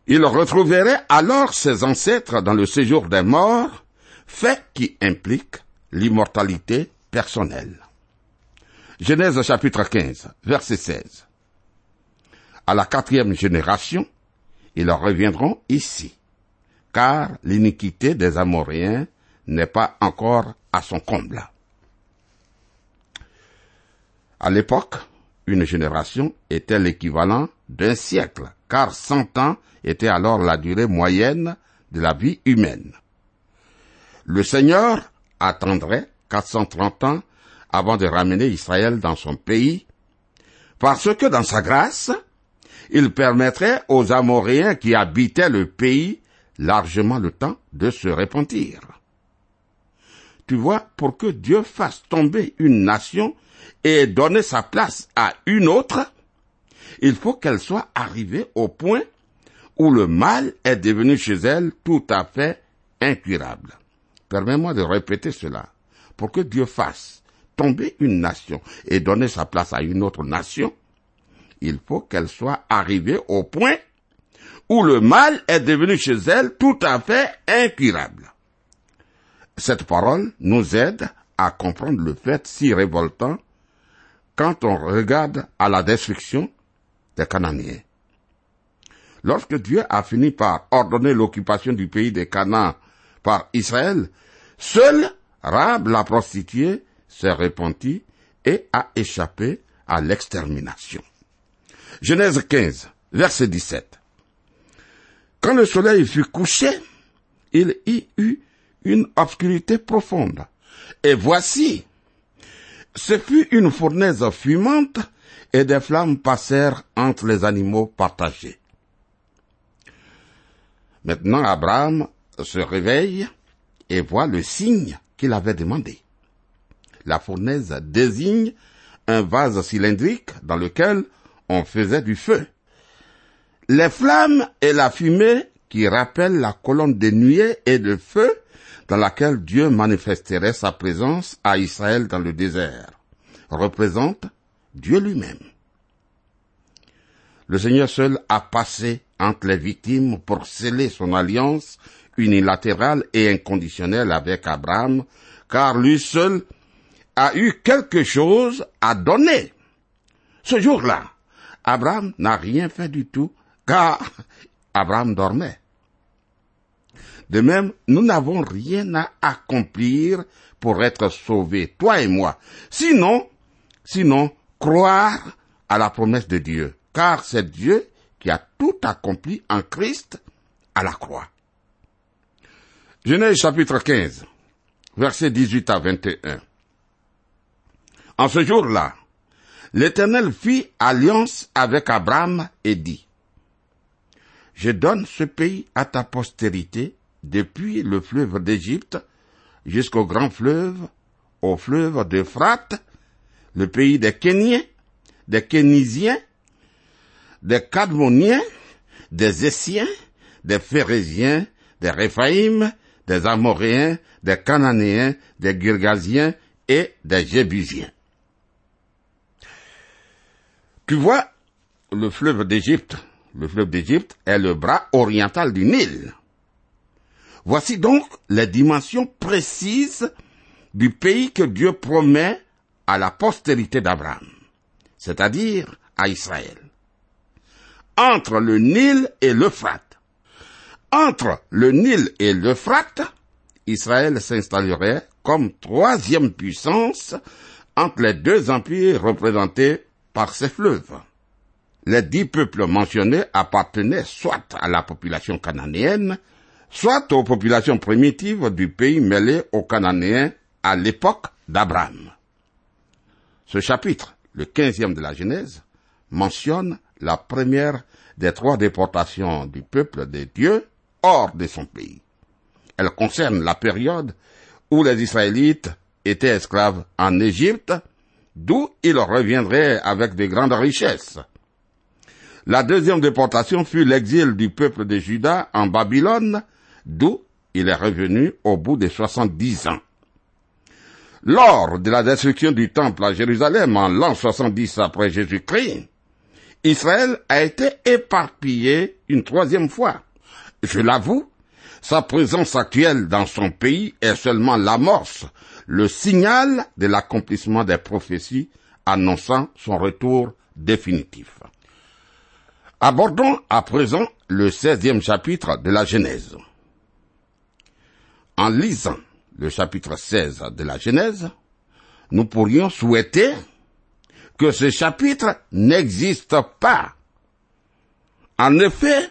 Il 0.07 0.25
retrouverait 0.25 1.03
alors 1.09 1.53
ses 1.53 1.85
ancêtres 1.85 2.41
dans 2.41 2.55
le 2.55 2.67
séjour 2.67 3.09
des 3.09 3.23
morts, 3.23 3.85
fait 4.31 4.65
qui 4.73 4.97
implique 5.03 5.57
l'immortalité 5.93 6.91
personnelle. 7.11 7.79
Genèse 9.01 9.43
chapitre 9.43 9.83
15, 9.83 10.29
verset 10.45 10.77
16. 10.77 11.27
À 12.67 12.75
la 12.75 12.87
quatrième 12.87 13.35
génération, 13.35 14.07
ils 14.77 14.91
reviendront 14.91 15.61
ici, 15.69 16.17
car 16.93 17.33
l'iniquité 17.43 18.15
des 18.15 18.39
Amoréens 18.39 19.07
n'est 19.49 19.67
pas 19.67 19.97
encore 20.01 20.55
à 20.73 20.81
son 20.81 21.01
comble. 21.01 21.43
À 24.39 24.49
l'époque, 24.49 24.95
une 25.49 25.65
génération 25.65 26.33
était 26.49 26.79
l'équivalent 26.79 27.49
d'un 27.69 27.97
siècle, 27.97 28.45
car 28.69 28.95
cent 28.95 29.37
ans 29.37 29.57
était 29.83 30.09
alors 30.09 30.39
la 30.39 30.57
durée 30.57 30.87
moyenne 30.87 31.57
de 31.91 32.01
la 32.01 32.15
vie 32.15 32.41
humaine. 32.45 32.93
Le 34.25 34.43
Seigneur 34.43 35.11
attendrait 35.39 36.09
430 36.29 37.05
ans 37.05 37.23
avant 37.73 37.97
de 37.97 38.07
ramener 38.07 38.47
Israël 38.47 38.99
dans 39.01 39.17
son 39.17 39.37
pays, 39.37 39.87
parce 40.79 41.15
que 41.15 41.27
dans 41.27 41.43
sa 41.43 41.63
grâce, 41.63 42.11
il 42.91 43.13
permettrait 43.13 43.83
aux 43.89 44.13
Amoréens 44.13 44.75
qui 44.75 44.95
habitaient 44.95 45.49
le 45.49 45.67
pays 45.67 46.21
largement 46.59 47.19
le 47.19 47.31
temps 47.31 47.57
de 47.73 47.91
se 47.91 48.09
repentir. 48.09 48.81
Tu 50.47 50.57
vois, 50.57 50.81
pour 50.97 51.17
que 51.17 51.29
Dieu 51.29 51.63
fasse 51.63 52.03
tomber 52.09 52.55
une 52.59 52.85
nation 52.85 53.37
et 53.85 54.07
donner 54.07 54.43
sa 54.43 54.63
place 54.63 55.09
à 55.15 55.35
une 55.47 55.69
autre, 55.69 56.13
il 57.01 57.15
faut 57.15 57.35
qu'elle 57.35 57.61
soit 57.61 57.89
arrivée 57.95 58.47
au 58.55 58.69
point 58.69 59.03
où 59.77 59.91
le 59.91 60.07
mal 60.07 60.53
est 60.65 60.77
devenu 60.77 61.17
chez 61.17 61.35
elle 61.35 61.73
tout 61.85 62.05
à 62.11 62.25
fait 62.25 62.61
incurable. 63.01 63.80
Permets-moi 64.31 64.73
de 64.75 64.81
répéter 64.83 65.33
cela. 65.33 65.67
Pour 66.17 66.31
que 66.31 66.41
Dieu 66.41 66.65
fasse 66.65 67.23
tomber 67.57 67.97
une 67.99 68.21
nation 68.21 68.63
et 68.87 69.01
donner 69.01 69.29
sa 69.29 69.45
place 69.45 69.73
à 69.75 69.83
une 69.83 70.03
autre 70.03 70.23
nation, 70.25 70.73
il 71.61 71.79
faut 71.85 72.01
qu'elle 72.01 72.29
soit 72.29 72.65
arrivée 72.71 73.19
au 73.29 73.43
point 73.43 73.77
où 74.69 74.85
le 74.85 75.01
mal 75.01 75.43
est 75.49 75.61
devenu 75.61 75.99
chez 75.99 76.17
elle 76.29 76.55
tout 76.57 76.79
à 76.81 77.01
fait 77.01 77.29
incurable. 77.49 78.33
Cette 79.57 79.83
parole 79.83 80.33
nous 80.39 80.77
aide 80.77 81.09
à 81.37 81.51
comprendre 81.51 82.01
le 82.01 82.15
fait 82.15 82.47
si 82.47 82.73
révoltant 82.73 83.37
quand 84.37 84.65
on 84.65 84.77
regarde 84.77 85.47
à 85.59 85.69
la 85.69 85.83
destruction 85.83 86.49
des 87.17 87.27
Cananéens. 87.27 87.81
Lorsque 89.25 89.57
Dieu 89.57 89.83
a 89.89 90.03
fini 90.05 90.31
par 90.31 90.69
ordonner 90.71 91.15
l'occupation 91.15 91.73
du 91.73 91.89
pays 91.89 92.13
des 92.13 92.29
Canaan 92.29 92.75
par 93.23 93.49
Israël, 93.53 94.09
seule 94.59 95.13
Rab 95.43 95.89
la 95.89 96.05
prostituée 96.05 96.85
s'est 97.09 97.33
repentie 97.33 98.03
et 98.45 98.67
a 98.73 98.91
échappé 98.95 99.61
à 99.87 100.01
l'extermination. 100.01 101.03
Genèse 102.03 102.45
15, 102.49 102.89
verset 103.13 103.49
17. 103.49 103.99
Quand 105.41 105.55
le 105.55 105.67
soleil 105.67 106.07
fut 106.07 106.25
couché, 106.25 106.69
il 107.53 107.77
y 107.87 108.07
eut 108.19 108.41
une 108.85 109.07
obscurité 109.17 109.79
profonde. 109.79 110.45
Et 111.03 111.15
voici, 111.15 111.85
ce 112.95 113.19
fut 113.19 113.49
une 113.51 113.71
fournaise 113.71 114.29
fumante 114.31 114.99
et 115.53 115.65
des 115.65 115.81
flammes 115.81 116.19
passèrent 116.19 116.83
entre 116.97 117.27
les 117.27 117.45
animaux 117.45 117.87
partagés. 117.87 118.59
Maintenant 121.05 121.43
Abraham 121.43 122.07
se 122.45 122.59
réveille 122.59 123.29
et 123.89 124.01
voit 124.01 124.27
le 124.27 124.43
signe 124.43 124.99
qu'il 125.17 125.33
avait 125.33 125.55
demandé. 125.55 126.01
La 127.07 127.19
fournaise 127.19 127.77
désigne 127.83 128.53
un 129.07 129.23
vase 129.23 129.61
cylindrique 129.63 130.31
dans 130.43 130.57
lequel 130.57 131.05
on 131.49 131.65
faisait 131.65 132.03
du 132.03 132.17
feu. 132.17 132.47
Les 133.69 133.91
flammes 133.91 134.49
et 134.61 134.73
la 134.73 134.91
fumée 134.91 135.45
qui 135.69 135.89
rappellent 135.89 136.41
la 136.41 136.53
colonne 136.53 136.99
de 136.99 137.11
nuée 137.11 137.59
et 137.67 137.79
de 137.79 137.97
feu 137.97 138.33
dans 138.89 138.97
laquelle 138.97 139.45
Dieu 139.45 139.71
manifesterait 139.71 140.53
sa 140.53 140.73
présence 140.73 141.39
à 141.45 141.59
Israël 141.59 142.09
dans 142.09 142.19
le 142.19 142.33
désert, 142.33 142.91
représentent 143.49 144.27
Dieu 144.75 144.99
lui-même. 144.99 145.39
Le 147.47 147.59
Seigneur 147.59 147.89
seul 147.89 148.19
a 148.29 148.41
passé 148.41 149.03
entre 149.19 149.47
les 149.47 149.57
victimes 149.57 150.19
pour 150.21 150.47
sceller 150.47 150.89
son 150.89 151.15
alliance 151.15 151.79
unilatérale 152.21 153.05
et 153.13 153.31
inconditionnelle 153.31 154.13
avec 154.13 154.47
Abraham, 154.47 155.05
car 155.49 155.77
lui 155.79 155.99
seul 155.99 156.43
a 157.17 157.35
eu 157.35 157.61
quelque 157.65 158.05
chose 158.05 158.65
à 158.81 158.95
donner. 158.95 159.53
Ce 160.43 160.61
jour-là, 160.61 161.05
Abraham 161.65 162.13
n'a 162.19 162.37
rien 162.37 162.69
fait 162.69 162.89
du 162.89 163.07
tout, 163.07 163.33
car 163.67 163.99
Abraham 164.75 165.15
dormait. 165.15 165.59
De 167.29 167.41
même, 167.41 167.73
nous 167.87 168.03
n'avons 168.03 168.41
rien 168.41 168.95
à 168.95 169.11
accomplir 169.23 170.25
pour 170.59 170.83
être 170.83 171.09
sauvés, 171.09 171.75
toi 171.79 172.01
et 172.01 172.09
moi. 172.09 172.39
Sinon, 172.71 173.29
sinon, 173.85 174.31
croire 174.59 175.37
à 175.69 175.79
la 175.79 175.91
promesse 175.91 176.27
de 176.27 176.39
Dieu, 176.39 176.77
car 176.93 177.25
c'est 177.25 177.49
Dieu 177.51 177.89
qui 178.19 178.31
a 178.31 178.45
tout 178.59 178.77
accompli 178.83 179.43
en 179.49 179.63
Christ 179.63 180.21
à 180.75 180.83
la 180.83 180.93
croix. 180.93 181.29
Genèse 183.03 183.39
chapitre 183.39 183.79
15, 183.79 184.27
versets 184.99 185.31
18 185.31 185.71
à 185.71 185.79
21. 185.79 186.43
En 188.19 188.29
ce 188.29 188.45
jour-là, 188.45 188.95
l'Éternel 189.73 190.31
fit 190.31 190.67
alliance 190.79 191.49
avec 191.55 191.89
Abraham 191.89 192.51
et 192.63 192.75
dit, 192.75 193.07
Je 194.55 194.71
donne 194.71 195.07
ce 195.07 195.25
pays 195.25 195.65
à 195.75 195.87
ta 195.87 196.05
postérité 196.05 196.95
depuis 197.23 197.83
le 197.83 198.03
fleuve 198.03 198.39
d'Égypte 198.45 198.99
jusqu'au 199.65 200.05
grand 200.05 200.29
fleuve, 200.29 200.87
au 201.41 201.57
fleuve 201.57 202.07
d'Euphrate, 202.07 202.85
le 203.55 203.67
pays 203.67 203.99
des 203.99 204.13
Kéniens, 204.13 204.63
des 205.27 205.47
Kénisiens, 205.47 206.19
des 207.41 207.63
Cadmoniens, 207.63 208.43
des 209.11 209.47
Essiens, 209.47 209.89
des 210.45 210.59
Phérésiens, 210.59 211.47
des 211.81 211.91
Réphaïm, 211.91 212.75
des 213.11 213.27
Amoréens, 213.27 213.99
des 214.23 214.41
Cananéens, 214.41 215.17
des 215.41 215.61
Girgasiens 215.61 216.33
et 216.69 216.95
des 217.05 217.27
Jébusiens. 217.27 217.91
Tu 220.87 220.95
vois, 220.95 221.29
le 221.91 222.09
fleuve 222.09 222.45
d'Égypte, 222.45 222.95
le 223.35 223.49
fleuve 223.49 223.69
d'Égypte 223.69 224.17
est 224.27 224.39
le 224.39 224.55
bras 224.55 224.87
oriental 224.93 225.53
du 225.53 225.65
Nil. 225.65 226.15
Voici 227.45 227.79
donc 227.79 228.05
les 228.29 228.47
dimensions 228.47 229.07
précises 229.19 230.13
du 230.73 230.91
pays 230.91 231.33
que 231.33 231.43
Dieu 231.43 231.73
promet 231.73 232.41
à 232.87 232.97
la 232.97 233.11
postérité 233.11 233.81
d'Abraham, 233.81 234.29
c'est-à-dire 234.99 235.75
à 235.97 236.07
Israël. 236.07 236.59
Entre 237.97 238.39
le 238.39 238.59
Nil 238.59 239.11
et 239.21 239.33
l'Euphrate. 239.33 239.90
Entre 240.93 241.41
le 241.51 241.71
Nil 241.71 242.11
et 242.19 242.33
l'Euphrate, 242.33 243.03
Israël 243.67 244.21
s'installerait 244.21 245.07
comme 245.23 245.53
troisième 245.53 246.33
puissance 246.33 247.15
entre 247.77 248.03
les 248.03 248.15
deux 248.15 248.51
empires 248.51 249.01
représentés 249.03 249.85
par 250.13 250.35
ces 250.35 250.49
fleuves. 250.49 250.99
Les 251.87 252.03
dix 252.03 252.25
peuples 252.25 252.67
mentionnés 252.67 253.23
appartenaient 253.33 254.05
soit 254.05 254.55
à 254.61 254.69
la 254.69 254.83
population 254.83 255.39
cananéenne, 255.39 256.19
soit 256.71 257.11
aux 257.13 257.23
populations 257.23 257.79
primitives 257.79 258.51
du 258.51 258.69
pays 258.69 259.01
mêlées 259.01 259.43
aux 259.53 259.63
Cananéens 259.63 260.33
à 260.63 260.77
l'époque 260.77 261.27
d'Abraham. 261.49 262.11
Ce 263.47 263.61
chapitre, 263.61 264.17
le 264.33 264.45
quinzième 264.45 264.95
de 264.95 265.01
la 265.01 265.15
Genèse, 265.15 265.63
mentionne 266.11 266.79
la 267.01 267.17
première 267.17 267.85
des 268.19 268.33
trois 268.33 268.57
déportations 268.57 269.47
du 269.47 269.63
peuple 269.63 270.07
de 270.07 270.25
Dieu 270.35 270.67
hors 271.03 271.35
de 271.35 271.47
son 271.47 271.65
pays. 271.65 272.01
Elle 272.77 272.91
concerne 272.91 273.43
la 273.43 273.55
période 273.55 274.15
où 274.71 274.83
les 274.83 275.03
Israélites 275.03 275.71
étaient 276.05 276.37
esclaves 276.37 276.85
en 276.99 277.21
Égypte, 277.21 277.73
d'où 278.35 278.71
ils 278.83 278.99
reviendraient 278.99 279.81
avec 279.81 280.15
de 280.15 280.27
grandes 280.27 280.53
richesses. 280.53 281.19
La 282.47 282.63
deuxième 282.63 283.01
déportation 283.01 283.65
fut 283.65 283.85
l'exil 283.85 284.33
du 284.33 284.51
peuple 284.51 284.87
de 284.87 284.99
Juda 284.99 285.51
en 285.53 285.67
Babylone, 285.67 286.43
d'où 286.87 287.23
il 287.55 287.69
est 287.69 287.75
revenu 287.75 288.33
au 288.45 288.57
bout 288.57 288.77
de 288.77 288.89
soixante-dix 288.89 289.67
ans. 289.67 289.81
Lors 291.23 291.79
de 291.79 291.91
la 291.91 292.03
destruction 292.03 292.53
du 292.53 292.73
temple 292.73 293.05
à 293.05 293.13
Jérusalem 293.13 293.77
en 293.77 293.89
l'an 293.89 294.15
70 294.15 294.79
après 294.79 295.11
Jésus-Christ, 295.11 295.87
Israël 296.65 297.19
a 297.29 297.43
été 297.43 297.69
éparpillé 297.85 298.99
une 299.09 299.23
troisième 299.23 299.69
fois. 299.69 300.03
Je 300.63 300.81
l'avoue, 300.81 301.31
sa 301.81 302.03
présence 302.03 302.55
actuelle 302.57 303.09
dans 303.09 303.27
son 303.27 303.51
pays 303.51 303.95
est 304.01 304.15
seulement 304.15 304.57
l'amorce, 304.57 305.25
le 305.67 305.89
signal 305.89 306.67
de 306.77 306.87
l'accomplissement 306.87 307.65
des 307.65 307.79
prophéties 307.79 308.51
annonçant 308.85 309.49
son 309.57 309.79
retour 309.79 310.33
définitif. 310.57 311.39
Abordons 312.81 313.39
à 313.49 313.63
présent 313.63 314.07
le 314.29 314.51
seizième 314.51 315.03
chapitre 315.03 315.59
de 315.59 315.71
la 315.71 315.85
Genèse. 315.85 316.37
En 318.37 318.49
lisant 318.49 318.97
le 319.37 319.49
chapitre 319.49 319.99
16 319.99 320.45
de 320.53 320.65
la 320.65 320.79
Genèse, 320.79 321.31
nous 322.11 322.25
pourrions 322.25 322.71
souhaiter 322.71 323.33
que 324.39 324.51
ce 324.51 324.71
chapitre 324.71 325.37
n'existe 325.53 326.37
pas. 326.59 326.95
En 328.39 328.59
effet, 328.59 329.11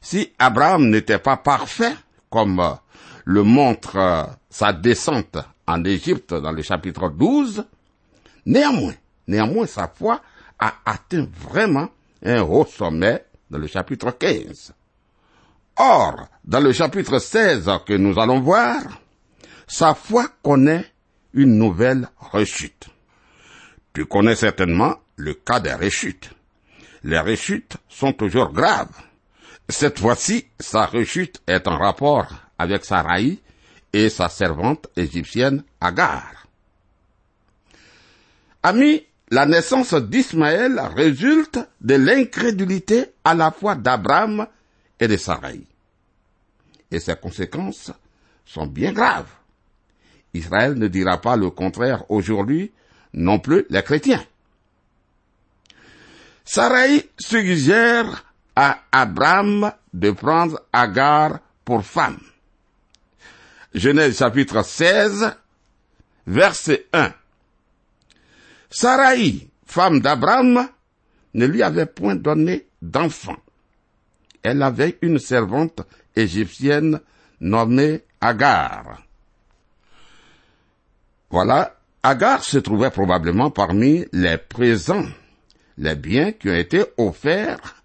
si 0.00 0.32
Abraham 0.38 0.88
n'était 0.90 1.18
pas 1.18 1.36
parfait, 1.36 1.94
comme 2.30 2.62
le 3.24 3.42
montre 3.42 4.28
sa 4.50 4.72
descente 4.72 5.38
en 5.66 5.84
Égypte 5.84 6.34
dans 6.34 6.52
le 6.52 6.62
chapitre 6.62 7.08
12, 7.10 7.64
néanmoins, 8.46 8.94
néanmoins 9.26 9.66
sa 9.66 9.88
foi 9.88 10.20
a 10.58 10.74
atteint 10.84 11.26
vraiment 11.38 11.88
un 12.24 12.42
haut 12.42 12.66
sommet 12.66 13.24
dans 13.50 13.58
le 13.58 13.66
chapitre 13.66 14.10
15. 14.10 14.72
Or, 15.76 16.28
dans 16.44 16.60
le 16.60 16.72
chapitre 16.72 17.18
16 17.18 17.70
que 17.86 17.92
nous 17.92 18.18
allons 18.18 18.40
voir, 18.40 18.82
sa 19.66 19.94
foi 19.94 20.26
connaît 20.42 20.84
une 21.34 21.56
nouvelle 21.56 22.08
rechute. 22.18 22.88
Tu 23.92 24.06
connais 24.06 24.34
certainement 24.34 24.96
le 25.16 25.34
cas 25.34 25.60
des 25.60 25.74
rechutes. 25.74 26.30
Les 27.04 27.18
rechutes 27.18 27.76
sont 27.88 28.12
toujours 28.12 28.52
graves. 28.52 28.96
Cette 29.68 29.98
fois-ci, 29.98 30.46
sa 30.58 30.86
rechute 30.86 31.42
est 31.46 31.68
en 31.68 31.76
rapport 31.76 32.26
avec 32.56 32.84
Sarai 32.86 33.38
et 33.92 34.08
sa 34.08 34.30
servante 34.30 34.88
égyptienne 34.96 35.62
Agar. 35.80 36.46
Ami, 38.62 39.04
la 39.30 39.44
naissance 39.44 39.92
d'Ismaël 39.92 40.80
résulte 40.96 41.58
de 41.82 41.94
l'incrédulité 41.94 43.12
à 43.24 43.34
la 43.34 43.50
fois 43.50 43.74
d'Abraham 43.74 44.46
et 44.98 45.06
de 45.06 45.16
Sarai. 45.18 45.60
Et 46.90 46.98
ses 46.98 47.16
conséquences 47.16 47.92
sont 48.46 48.66
bien 48.66 48.92
graves. 48.92 49.30
Israël 50.32 50.74
ne 50.74 50.88
dira 50.88 51.20
pas 51.20 51.36
le 51.36 51.50
contraire 51.50 52.10
aujourd'hui, 52.10 52.72
non 53.12 53.38
plus 53.38 53.66
les 53.68 53.82
chrétiens. 53.82 54.24
Sarai 56.46 57.10
suggère 57.18 58.24
à 58.60 58.80
Abraham 58.90 59.72
de 59.94 60.10
prendre 60.10 60.60
Agar 60.72 61.38
pour 61.64 61.84
femme. 61.84 62.18
Genèse 63.72 64.18
chapitre 64.18 64.64
16, 64.64 65.32
verset 66.26 66.86
1. 66.92 67.12
Sarai, 68.68 69.46
femme 69.64 70.00
d'Abraham, 70.00 70.68
ne 71.34 71.46
lui 71.46 71.62
avait 71.62 71.86
point 71.86 72.16
donné 72.16 72.66
d'enfant. 72.82 73.36
Elle 74.42 74.60
avait 74.64 74.98
une 75.02 75.20
servante 75.20 75.82
égyptienne 76.16 77.00
nommée 77.40 78.02
Agar. 78.20 79.04
Voilà, 81.30 81.76
Agar 82.02 82.42
se 82.42 82.58
trouvait 82.58 82.90
probablement 82.90 83.52
parmi 83.52 84.04
les 84.12 84.36
présents, 84.36 85.06
les 85.76 85.94
biens 85.94 86.32
qui 86.32 86.48
ont 86.48 86.56
été 86.56 86.82
offerts 86.96 87.77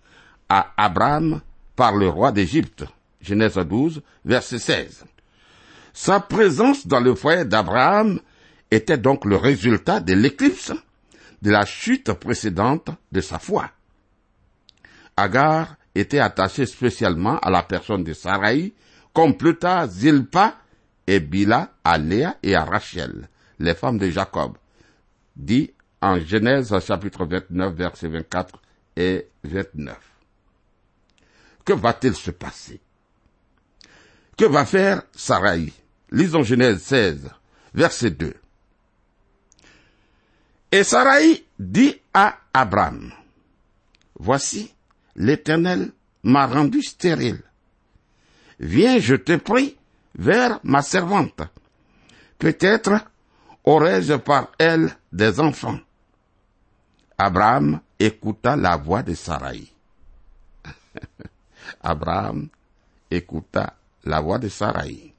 à 0.53 0.71
Abraham 0.77 1.41
par 1.75 1.95
le 1.95 2.07
roi 2.07 2.31
d'Égypte. 2.31 2.85
Genèse 3.21 3.57
12, 3.57 4.03
verset 4.23 4.59
16. 4.59 5.03
Sa 5.93 6.19
présence 6.19 6.85
dans 6.85 6.99
le 6.99 7.15
foyer 7.15 7.43
d'Abraham 7.43 8.19
était 8.69 8.99
donc 8.99 9.25
le 9.25 9.35
résultat 9.35 9.99
de 9.99 10.13
l'éclipse 10.13 10.71
de 11.41 11.49
la 11.49 11.65
chute 11.65 12.13
précédente 12.13 12.91
de 13.11 13.19
sa 13.19 13.39
foi. 13.39 13.71
Agar 15.17 15.75
était 15.95 16.19
attachée 16.19 16.67
spécialement 16.67 17.39
à 17.39 17.49
la 17.49 17.63
personne 17.63 18.03
de 18.03 18.13
Sarai, 18.13 18.73
comme 19.11 19.35
plus 19.35 19.57
tard 19.57 19.87
Zilpa 19.87 20.57
et 21.07 21.19
Bila 21.19 21.71
à 21.83 21.97
Léa 21.97 22.35
et 22.43 22.55
à 22.55 22.63
Rachel 22.63 23.27
les 23.59 23.73
femmes 23.73 23.97
de 23.97 24.09
Jacob, 24.09 24.57
dit 25.35 25.71
en 25.99 26.19
Genèse 26.19 26.77
chapitre 26.79 27.25
29 27.25 27.73
versets 27.73 28.07
24 28.07 28.61
et 28.97 29.27
29. 29.43 30.12
Que 31.65 31.73
va-t-il 31.73 32.15
se 32.15 32.31
passer? 32.31 32.81
Que 34.37 34.45
va 34.45 34.65
faire 34.65 35.03
Sarai? 35.13 35.71
Lisons 36.11 36.43
Genèse 36.43 36.81
16, 36.81 37.29
verset 37.73 38.11
2. 38.11 38.33
Et 40.71 40.83
Sarai 40.83 41.45
dit 41.59 41.99
à 42.13 42.37
Abraham, 42.53 43.11
Voici, 44.19 44.73
l'Éternel 45.15 45.91
m'a 46.23 46.47
rendu 46.47 46.81
stérile. 46.81 47.41
Viens, 48.59 48.99
je 48.99 49.15
te 49.15 49.35
prie, 49.35 49.77
vers 50.15 50.59
ma 50.63 50.81
servante. 50.81 51.41
Peut-être 52.37 53.05
aurais-je 53.63 54.13
par 54.15 54.51
elle 54.57 54.95
des 55.11 55.39
enfants 55.39 55.79
Abraham 57.17 57.79
écouta 57.99 58.55
la 58.55 58.77
voix 58.77 59.03
de 59.03 59.13
Sarai. 59.13 59.67
Abraham 61.81 62.49
écouta 63.11 63.75
la 64.03 64.19
voix 64.19 64.39
de 64.39 64.49
Sarai. 64.49 65.13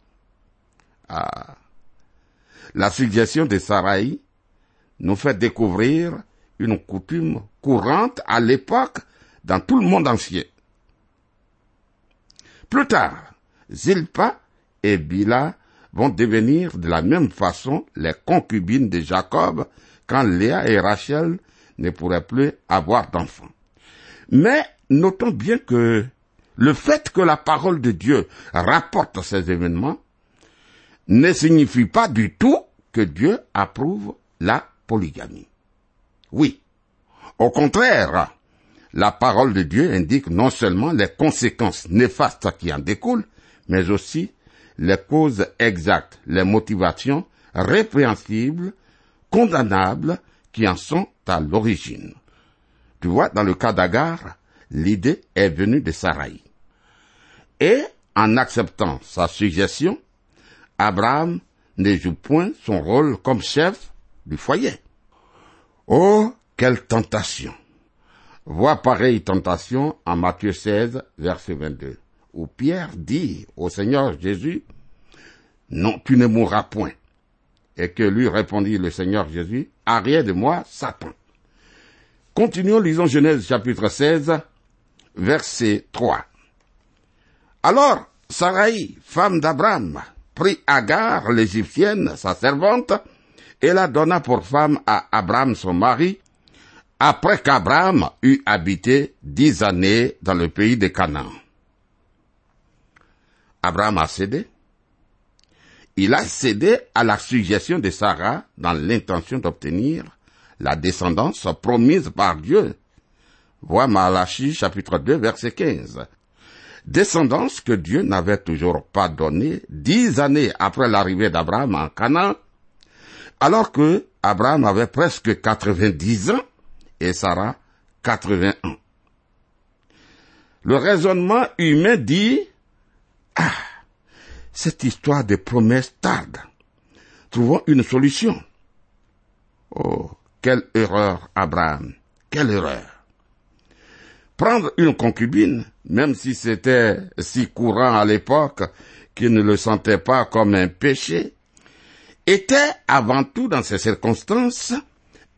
Ah. 1.08 1.56
La 2.74 2.90
suggestion 2.90 3.46
de 3.46 3.58
Sarai 3.58 4.18
nous 5.00 5.16
fait 5.16 5.38
découvrir 5.38 6.22
une 6.58 6.78
coutume 6.78 7.42
courante 7.60 8.20
à 8.26 8.40
l'époque 8.40 8.98
dans 9.44 9.60
tout 9.60 9.78
le 9.80 9.86
monde 9.86 10.08
entier. 10.08 10.50
Plus 12.70 12.86
tard, 12.86 13.34
Zilpa 13.70 14.40
et 14.82 14.98
Bila 14.98 15.54
vont 15.92 16.08
devenir 16.08 16.76
de 16.76 16.88
la 16.88 17.02
même 17.02 17.30
façon 17.30 17.86
les 17.94 18.14
concubines 18.24 18.88
de 18.88 19.00
Jacob 19.00 19.66
quand 20.06 20.22
Léa 20.22 20.68
et 20.68 20.80
Rachel 20.80 21.38
ne 21.78 21.90
pourraient 21.90 22.26
plus 22.26 22.52
avoir 22.68 23.10
d'enfants. 23.10 23.48
Mais 24.30 24.64
notons 24.90 25.30
bien 25.30 25.58
que 25.58 26.04
le 26.56 26.72
fait 26.72 27.10
que 27.10 27.20
la 27.20 27.36
parole 27.36 27.80
de 27.80 27.90
Dieu 27.90 28.28
rapporte 28.52 29.20
ces 29.22 29.50
événements 29.50 29.98
ne 31.08 31.32
signifie 31.32 31.86
pas 31.86 32.08
du 32.08 32.34
tout 32.34 32.58
que 32.92 33.00
Dieu 33.00 33.40
approuve 33.52 34.14
la 34.40 34.66
polygamie. 34.86 35.48
Oui. 36.32 36.60
Au 37.38 37.50
contraire, 37.50 38.32
la 38.92 39.10
parole 39.10 39.52
de 39.52 39.62
Dieu 39.62 39.92
indique 39.92 40.30
non 40.30 40.50
seulement 40.50 40.92
les 40.92 41.08
conséquences 41.08 41.88
néfastes 41.88 42.48
qui 42.58 42.72
en 42.72 42.78
découlent, 42.78 43.26
mais 43.68 43.90
aussi 43.90 44.30
les 44.78 44.96
causes 44.96 45.46
exactes, 45.58 46.18
les 46.26 46.44
motivations 46.44 47.24
répréhensibles, 47.54 48.72
condamnables 49.30 50.18
qui 50.52 50.66
en 50.68 50.76
sont 50.76 51.08
à 51.26 51.40
l'origine. 51.40 52.14
Tu 53.00 53.08
vois, 53.08 53.28
dans 53.28 53.42
le 53.42 53.54
cas 53.54 53.72
d'Agar, 53.72 54.36
l'idée 54.70 55.20
est 55.34 55.48
venue 55.48 55.80
de 55.80 55.92
Sarai. 55.92 56.40
Et, 57.60 57.82
en 58.16 58.36
acceptant 58.36 59.00
sa 59.02 59.26
suggestion, 59.26 59.98
Abraham 60.78 61.40
ne 61.76 61.96
joue 61.96 62.14
point 62.14 62.50
son 62.62 62.80
rôle 62.80 63.16
comme 63.18 63.42
chef 63.42 63.92
du 64.26 64.36
foyer. 64.36 64.74
Oh, 65.86 66.32
quelle 66.56 66.82
tentation! 66.82 67.54
Vois 68.46 68.76
pareille 68.82 69.22
tentation 69.22 69.96
en 70.04 70.16
Matthieu 70.16 70.52
16, 70.52 71.02
verset 71.18 71.54
22, 71.54 71.98
où 72.34 72.46
Pierre 72.46 72.90
dit 72.94 73.46
au 73.56 73.70
Seigneur 73.70 74.20
Jésus, 74.20 74.64
Non, 75.70 75.98
tu 76.04 76.16
ne 76.16 76.26
mourras 76.26 76.64
point. 76.64 76.92
Et 77.76 77.90
que 77.90 78.02
lui 78.02 78.28
répondit 78.28 78.78
le 78.78 78.90
Seigneur 78.90 79.28
Jésus, 79.28 79.70
Arrière 79.86 80.24
de 80.24 80.32
moi, 80.32 80.62
Satan. 80.66 81.10
Continuons, 82.34 82.80
lisons 82.80 83.06
Genèse 83.06 83.46
chapitre 83.46 83.88
16, 83.88 84.32
verset 85.14 85.86
3. 85.92 86.24
Alors, 87.62 88.06
Sarai, 88.28 88.96
femme 89.02 89.40
d'Abraham, 89.40 90.02
prit 90.34 90.58
Agar, 90.66 91.30
l'égyptienne, 91.32 92.14
sa 92.16 92.34
servante, 92.34 92.92
et 93.62 93.72
la 93.72 93.88
donna 93.88 94.20
pour 94.20 94.44
femme 94.44 94.80
à 94.86 95.06
Abraham 95.10 95.54
son 95.54 95.72
mari, 95.72 96.18
après 96.98 97.40
qu'Abraham 97.40 98.08
eut 98.22 98.42
habité 98.44 99.14
dix 99.22 99.62
années 99.62 100.16
dans 100.22 100.34
le 100.34 100.48
pays 100.48 100.76
de 100.76 100.88
Canaan. 100.88 101.32
Abraham 103.62 103.98
a 103.98 104.06
cédé. 104.06 104.46
Il 105.96 106.12
a 106.12 106.24
cédé 106.24 106.78
à 106.94 107.04
la 107.04 107.18
suggestion 107.18 107.78
de 107.78 107.88
Sarah 107.90 108.44
dans 108.58 108.72
l'intention 108.72 109.38
d'obtenir 109.38 110.04
la 110.60 110.76
descendance 110.76 111.46
promise 111.62 112.10
par 112.10 112.36
Dieu. 112.36 112.76
Vois 113.66 113.86
Malachi 113.86 114.52
chapitre 114.52 114.98
2 114.98 115.16
verset 115.16 115.52
15. 115.52 116.06
Descendance 116.84 117.62
que 117.62 117.72
Dieu 117.72 118.02
n'avait 118.02 118.36
toujours 118.36 118.84
pas 118.84 119.08
donnée 119.08 119.62
dix 119.70 120.20
années 120.20 120.52
après 120.58 120.86
l'arrivée 120.88 121.30
d'Abraham 121.30 121.74
en 121.74 121.88
Canaan, 121.88 122.34
alors 123.40 123.72
que 123.72 124.06
Abraham 124.22 124.64
avait 124.64 124.86
presque 124.86 125.40
90 125.40 126.30
ans 126.32 126.42
et 127.00 127.14
Sarah 127.14 127.56
81. 128.02 128.76
Le 130.64 130.76
raisonnement 130.76 131.46
humain 131.58 131.96
dit, 131.96 132.40
ah, 133.36 133.50
cette 134.52 134.84
histoire 134.84 135.24
de 135.24 135.36
promesses 135.36 135.94
tarde. 136.00 136.36
Trouvons 137.30 137.62
une 137.66 137.82
solution. 137.82 138.34
Oh, 139.70 140.10
quelle 140.42 140.64
erreur, 140.74 141.30
Abraham, 141.34 141.94
quelle 142.30 142.50
erreur. 142.50 142.93
Prendre 144.36 144.72
une 144.78 144.96
concubine, 144.96 145.64
même 145.88 146.14
si 146.14 146.34
c'était 146.34 146.98
si 147.18 147.48
courant 147.48 147.96
à 147.96 148.04
l'époque 148.04 148.62
qu'il 149.14 149.32
ne 149.32 149.42
le 149.42 149.56
sentait 149.56 149.98
pas 149.98 150.24
comme 150.24 150.54
un 150.54 150.68
péché, 150.68 151.34
était 152.26 152.72
avant 152.88 153.22
tout 153.22 153.48
dans 153.48 153.62
ces 153.62 153.78
circonstances 153.78 154.72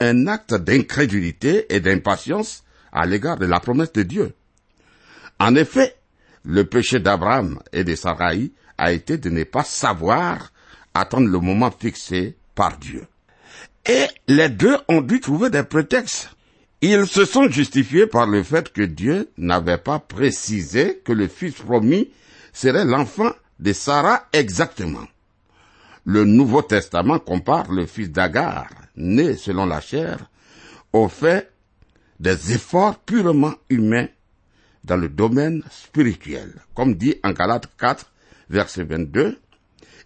un 0.00 0.26
acte 0.26 0.54
d'incrédulité 0.54 1.66
et 1.74 1.80
d'impatience 1.80 2.64
à 2.92 3.06
l'égard 3.06 3.36
de 3.36 3.46
la 3.46 3.60
promesse 3.60 3.92
de 3.92 4.02
Dieu. 4.02 4.34
En 5.38 5.54
effet, 5.56 5.96
le 6.44 6.64
péché 6.64 7.00
d'Abraham 7.00 7.58
et 7.72 7.84
de 7.84 7.94
Sarai 7.94 8.50
a 8.78 8.92
été 8.92 9.18
de 9.18 9.30
ne 9.30 9.44
pas 9.44 9.64
savoir 9.64 10.52
attendre 10.94 11.28
le 11.28 11.38
moment 11.38 11.70
fixé 11.70 12.36
par 12.54 12.78
Dieu. 12.78 13.06
Et 13.84 14.06
les 14.28 14.48
deux 14.48 14.76
ont 14.88 15.00
dû 15.00 15.20
trouver 15.20 15.50
des 15.50 15.62
prétextes. 15.62 16.30
Ils 16.82 17.06
se 17.06 17.24
sont 17.24 17.48
justifiés 17.48 18.06
par 18.06 18.26
le 18.26 18.42
fait 18.42 18.70
que 18.70 18.82
Dieu 18.82 19.30
n'avait 19.38 19.78
pas 19.78 19.98
précisé 19.98 21.00
que 21.04 21.12
le 21.12 21.26
fils 21.26 21.54
promis 21.54 22.10
serait 22.52 22.84
l'enfant 22.84 23.32
de 23.58 23.72
Sarah 23.72 24.28
exactement. 24.32 25.06
Le 26.04 26.24
Nouveau 26.24 26.62
Testament 26.62 27.18
compare 27.18 27.72
le 27.72 27.86
fils 27.86 28.10
d'Agar, 28.10 28.68
né 28.94 29.36
selon 29.36 29.64
la 29.64 29.80
chair, 29.80 30.30
au 30.92 31.08
fait 31.08 31.50
des 32.20 32.52
efforts 32.52 32.98
purement 33.00 33.54
humains 33.70 34.08
dans 34.84 34.96
le 34.96 35.08
domaine 35.08 35.62
spirituel, 35.70 36.54
comme 36.74 36.94
dit 36.94 37.16
en 37.24 37.32
Galates 37.32 37.68
4, 37.78 38.12
verset 38.50 38.84
22, 38.84 39.38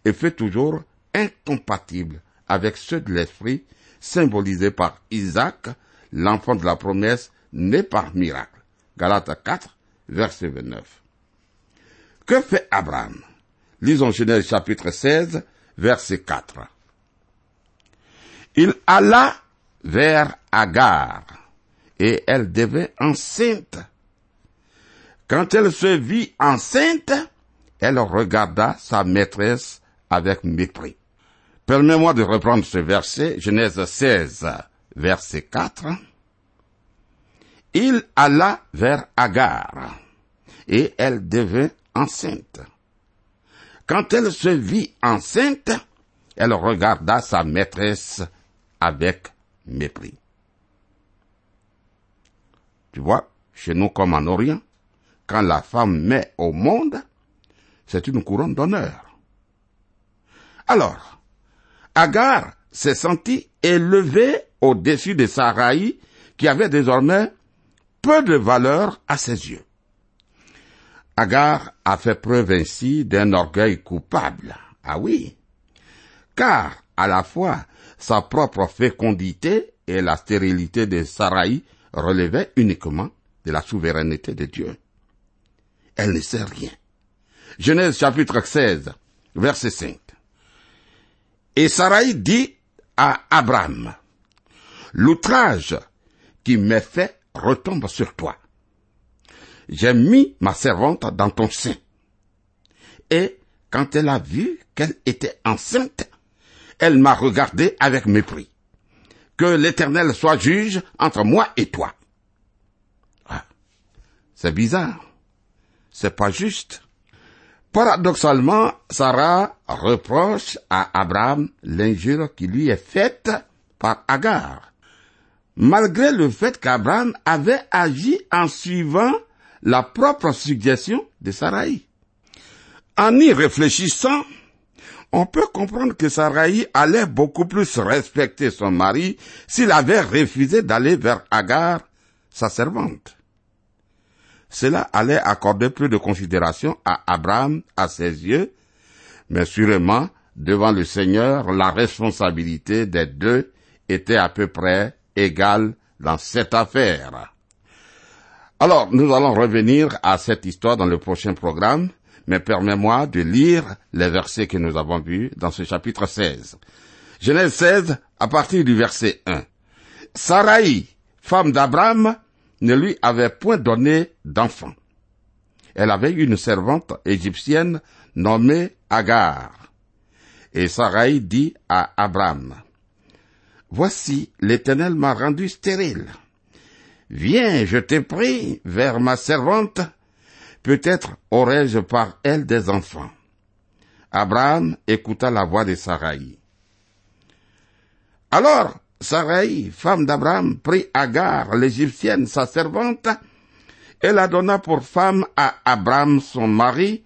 et 0.04 0.12
fait 0.12 0.30
toujours 0.30 0.82
incompatible 1.14 2.22
avec 2.48 2.76
ceux 2.76 3.00
de 3.00 3.12
l'esprit 3.12 3.64
symbolisés 4.00 4.70
par 4.70 5.02
Isaac, 5.10 5.68
l'enfant 6.12 6.54
de 6.54 6.64
la 6.64 6.76
promesse 6.76 7.30
né 7.52 7.82
par 7.82 8.14
miracle. 8.14 8.60
Galates 8.96 9.42
4, 9.44 9.76
verset 10.08 10.48
29. 10.48 11.00
Que 12.26 12.40
fait 12.40 12.68
Abraham? 12.70 13.22
Lisons 13.80 14.10
Genèse 14.10 14.46
chapitre 14.46 14.90
16, 14.90 15.42
verset 15.78 16.20
4. 16.20 16.60
Il 18.56 18.74
alla 18.86 19.34
vers 19.82 20.36
Agar, 20.52 21.24
et 21.98 22.22
elle 22.26 22.52
devint 22.52 22.88
enceinte. 22.98 23.78
Quand 25.28 25.54
elle 25.54 25.72
se 25.72 25.86
vit 25.86 26.34
enceinte, 26.38 27.12
elle 27.78 27.98
regarda 27.98 28.76
sa 28.78 29.04
maîtresse 29.04 29.80
avec 30.10 30.44
mépris. 30.44 30.96
Permets-moi 31.64 32.12
de 32.14 32.22
reprendre 32.22 32.64
ce 32.64 32.78
verset, 32.78 33.40
Genèse 33.40 33.82
16, 33.82 34.46
verset 34.96 35.42
4. 35.42 35.86
Il 37.74 38.04
alla 38.16 38.62
vers 38.72 39.06
Agar, 39.16 39.96
et 40.66 40.94
elle 40.98 41.28
devint 41.28 41.70
enceinte. 41.94 42.60
Quand 43.86 44.12
elle 44.12 44.32
se 44.32 44.48
vit 44.48 44.94
enceinte, 45.02 45.70
elle 46.36 46.52
regarda 46.52 47.20
sa 47.20 47.44
maîtresse 47.44 48.22
avec 48.80 49.28
mépris. 49.66 50.14
Tu 52.92 53.00
vois, 53.00 53.30
chez 53.52 53.74
nous 53.74 53.90
comme 53.90 54.14
en 54.14 54.26
Orient, 54.26 54.60
quand 55.26 55.42
la 55.42 55.62
femme 55.62 56.00
met 56.00 56.34
au 56.38 56.52
monde, 56.52 57.02
c'est 57.86 58.06
une 58.06 58.24
couronne 58.24 58.54
d'honneur. 58.54 59.04
Alors, 60.66 61.20
Agar 61.94 62.52
s'est 62.70 62.94
sentie 62.94 63.49
élevée 63.62 64.36
au-dessus 64.60 65.14
de 65.14 65.26
Sarai, 65.26 65.98
qui 66.36 66.48
avait 66.48 66.68
désormais 66.68 67.32
peu 68.02 68.22
de 68.22 68.34
valeur 68.34 69.00
à 69.08 69.16
ses 69.16 69.50
yeux. 69.50 69.64
Agar 71.16 71.72
a 71.84 71.96
fait 71.96 72.14
preuve 72.14 72.52
ainsi 72.52 73.04
d'un 73.04 73.32
orgueil 73.32 73.82
coupable. 73.82 74.56
Ah 74.82 74.98
oui. 74.98 75.36
Car, 76.34 76.82
à 76.96 77.06
la 77.06 77.22
fois, 77.22 77.66
sa 77.98 78.22
propre 78.22 78.66
fécondité 78.66 79.74
et 79.86 80.00
la 80.00 80.16
stérilité 80.16 80.86
de 80.86 81.04
Sarai 81.04 81.62
relevaient 81.92 82.52
uniquement 82.56 83.10
de 83.44 83.52
la 83.52 83.60
souveraineté 83.60 84.34
de 84.34 84.46
Dieu. 84.46 84.76
Elle 85.96 86.12
ne 86.12 86.20
sait 86.20 86.44
rien. 86.44 86.70
Genèse 87.58 87.98
chapitre 87.98 88.44
16, 88.44 88.92
verset 89.34 89.70
5. 89.70 89.98
Et 91.56 91.68
Sarai 91.68 92.14
dit 92.14 92.56
Abraham, 93.30 93.94
l'outrage 94.92 95.78
qui 96.44 96.56
m'est 96.56 96.80
fait 96.80 97.20
retombe 97.34 97.86
sur 97.88 98.14
toi 98.14 98.36
j'ai 99.70 99.94
mis 99.94 100.36
ma 100.40 100.52
servante 100.52 101.14
dans 101.14 101.30
ton 101.30 101.48
sein. 101.48 101.74
Et 103.08 103.38
quand 103.70 103.94
elle 103.94 104.08
a 104.08 104.18
vu 104.18 104.58
qu'elle 104.74 104.96
était 105.06 105.40
enceinte, 105.44 106.10
elle 106.78 106.98
m'a 106.98 107.14
regardé 107.14 107.76
avec 107.78 108.06
mépris. 108.06 108.50
Que 109.36 109.44
l'Éternel 109.44 110.12
soit 110.12 110.36
juge 110.36 110.82
entre 110.98 111.24
moi 111.24 111.48
et 111.56 111.70
toi. 111.70 111.94
Ah, 113.26 113.46
c'est 114.34 114.52
bizarre. 114.52 115.04
C'est 115.90 116.14
pas 116.16 116.30
juste. 116.30 116.82
Paradoxalement, 117.72 118.72
Sarah 118.90 119.54
reproche 119.68 120.58
à 120.68 120.90
Abraham 121.00 121.50
l'injure 121.62 122.34
qui 122.34 122.48
lui 122.48 122.68
est 122.68 122.76
faite 122.76 123.30
par 123.78 124.02
Agar, 124.08 124.72
malgré 125.54 126.10
le 126.10 126.30
fait 126.30 126.58
qu'Abraham 126.58 127.14
avait 127.24 127.60
agi 127.70 128.20
en 128.32 128.48
suivant 128.48 129.12
la 129.62 129.84
propre 129.84 130.32
suggestion 130.32 131.04
de 131.20 131.30
Sarai. 131.30 131.86
En 132.98 133.16
y 133.20 133.32
réfléchissant, 133.32 134.24
on 135.12 135.26
peut 135.26 135.46
comprendre 135.52 135.96
que 135.96 136.08
Sarai 136.08 136.68
allait 136.74 137.06
beaucoup 137.06 137.44
plus 137.44 137.78
respecter 137.78 138.50
son 138.50 138.72
mari 138.72 139.16
s'il 139.46 139.70
avait 139.70 140.00
refusé 140.00 140.62
d'aller 140.62 140.96
vers 140.96 141.22
Agar, 141.30 141.82
sa 142.30 142.48
servante. 142.48 143.16
Cela 144.50 144.82
allait 144.92 145.20
accorder 145.20 145.70
plus 145.70 145.88
de 145.88 145.96
considération 145.96 146.76
à 146.84 147.02
Abraham 147.06 147.62
à 147.76 147.86
ses 147.88 148.26
yeux, 148.26 148.52
mais 149.30 149.44
sûrement, 149.44 150.08
devant 150.34 150.72
le 150.72 150.84
Seigneur, 150.84 151.52
la 151.52 151.70
responsabilité 151.70 152.86
des 152.86 153.06
deux 153.06 153.52
était 153.88 154.16
à 154.16 154.28
peu 154.28 154.48
près 154.48 154.96
égale 155.14 155.74
dans 156.00 156.18
cette 156.18 156.52
affaire. 156.54 157.32
Alors, 158.58 158.88
nous 158.92 159.14
allons 159.14 159.34
revenir 159.34 159.96
à 160.02 160.18
cette 160.18 160.44
histoire 160.44 160.76
dans 160.76 160.86
le 160.86 160.98
prochain 160.98 161.32
programme, 161.34 161.90
mais 162.26 162.40
permets-moi 162.40 163.06
de 163.06 163.20
lire 163.20 163.64
les 163.92 164.10
versets 164.10 164.46
que 164.46 164.58
nous 164.58 164.76
avons 164.76 165.00
vus 165.00 165.30
dans 165.36 165.50
ce 165.50 165.62
chapitre 165.62 166.06
16. 166.06 166.58
Genèse 167.20 167.54
16, 167.54 167.98
à 168.18 168.28
partir 168.28 168.64
du 168.64 168.74
verset 168.74 169.22
1. 169.26 169.42
Sarai, 170.14 170.86
femme 171.20 171.52
d'Abraham, 171.52 172.16
ne 172.60 172.74
lui 172.74 172.96
avait 173.02 173.30
point 173.30 173.58
donné 173.58 174.12
d'enfant. 174.24 174.74
Elle 175.74 175.90
avait 175.90 176.12
une 176.12 176.36
servante 176.36 176.92
égyptienne 177.04 177.80
nommée 178.14 178.76
Agar. 178.90 179.52
Et 180.52 180.68
Sarai 180.68 181.20
dit 181.20 181.54
à 181.68 181.92
Abraham, 181.96 182.54
Voici, 183.70 184.32
l'Éternel 184.40 184.94
m'a 184.94 185.14
rendu 185.14 185.48
stérile. 185.48 186.06
Viens, 187.08 187.64
je 187.64 187.78
t'ai 187.78 188.00
prie, 188.00 188.60
vers 188.64 188.98
ma 188.98 189.16
servante, 189.16 189.80
peut-être 190.62 191.16
aurais-je 191.30 191.78
par 191.78 192.18
elle 192.24 192.46
des 192.46 192.68
enfants. 192.68 193.10
Abraham 194.10 194.76
écouta 194.88 195.30
la 195.30 195.44
voix 195.44 195.64
de 195.64 195.76
Sarai. 195.76 196.38
Alors 198.32 198.78
Sarai, 199.00 199.70
femme 199.72 200.04
d'Abraham, 200.04 200.58
prit 200.58 200.86
Agar, 200.92 201.56
l'Égyptienne, 201.56 202.26
sa 202.26 202.46
servante, 202.46 203.08
et 204.02 204.12
la 204.12 204.28
donna 204.28 204.58
pour 204.58 204.82
femme 204.82 205.24
à 205.36 205.54
Abraham, 205.64 206.20
son 206.20 206.46
mari, 206.46 207.02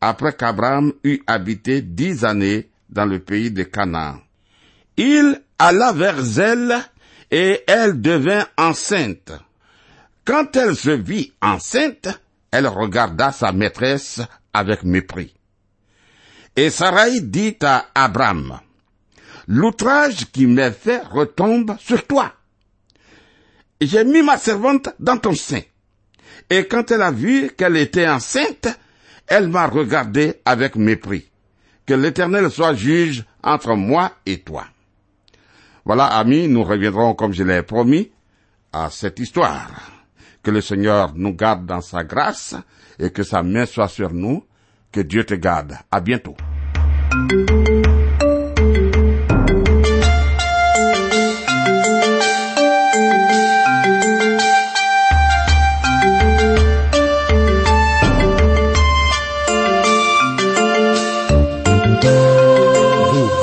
après 0.00 0.34
qu'Abraham 0.34 0.92
eut 1.02 1.22
habité 1.26 1.80
dix 1.80 2.24
années 2.24 2.68
dans 2.90 3.06
le 3.06 3.20
pays 3.20 3.50
de 3.50 3.62
Canaan. 3.62 4.20
Il 4.96 5.42
alla 5.58 5.92
vers 5.92 6.38
elle, 6.38 6.76
et 7.30 7.62
elle 7.66 8.00
devint 8.00 8.46
enceinte. 8.58 9.32
Quand 10.24 10.56
elle 10.56 10.76
se 10.76 10.90
vit 10.90 11.32
enceinte, 11.40 12.08
elle 12.50 12.66
regarda 12.66 13.32
sa 13.32 13.52
maîtresse 13.52 14.20
avec 14.52 14.82
mépris. 14.82 15.34
Et 16.56 16.70
Sarai 16.70 17.20
dit 17.20 17.56
à 17.62 17.86
Abraham, 17.94 18.60
l'outrage 19.50 20.30
qui 20.30 20.46
m'est 20.46 20.70
fait 20.70 21.02
retombe 21.10 21.76
sur 21.80 22.06
toi. 22.06 22.32
J'ai 23.80 24.04
mis 24.04 24.22
ma 24.22 24.38
servante 24.38 24.90
dans 25.00 25.18
ton 25.18 25.34
sein. 25.34 25.62
Et 26.48 26.66
quand 26.66 26.90
elle 26.92 27.02
a 27.02 27.10
vu 27.10 27.50
qu'elle 27.56 27.76
était 27.76 28.08
enceinte, 28.08 28.68
elle 29.26 29.48
m'a 29.48 29.66
regardé 29.66 30.40
avec 30.44 30.76
mépris. 30.76 31.28
Que 31.84 31.94
l'Éternel 31.94 32.48
soit 32.50 32.74
juge 32.74 33.24
entre 33.42 33.74
moi 33.74 34.12
et 34.24 34.38
toi. 34.38 34.66
Voilà, 35.84 36.06
amis, 36.06 36.46
nous 36.46 36.62
reviendrons, 36.62 37.14
comme 37.14 37.32
je 37.32 37.42
l'ai 37.42 37.62
promis, 37.62 38.12
à 38.72 38.88
cette 38.90 39.18
histoire. 39.18 39.68
Que 40.44 40.52
le 40.52 40.60
Seigneur 40.60 41.12
nous 41.16 41.34
garde 41.34 41.66
dans 41.66 41.80
sa 41.80 42.04
grâce 42.04 42.54
et 43.00 43.10
que 43.10 43.24
sa 43.24 43.42
main 43.42 43.66
soit 43.66 43.88
sur 43.88 44.12
nous. 44.12 44.44
Que 44.92 45.00
Dieu 45.00 45.24
te 45.24 45.34
garde. 45.34 45.76
À 45.90 46.00
bientôt. 46.00 46.36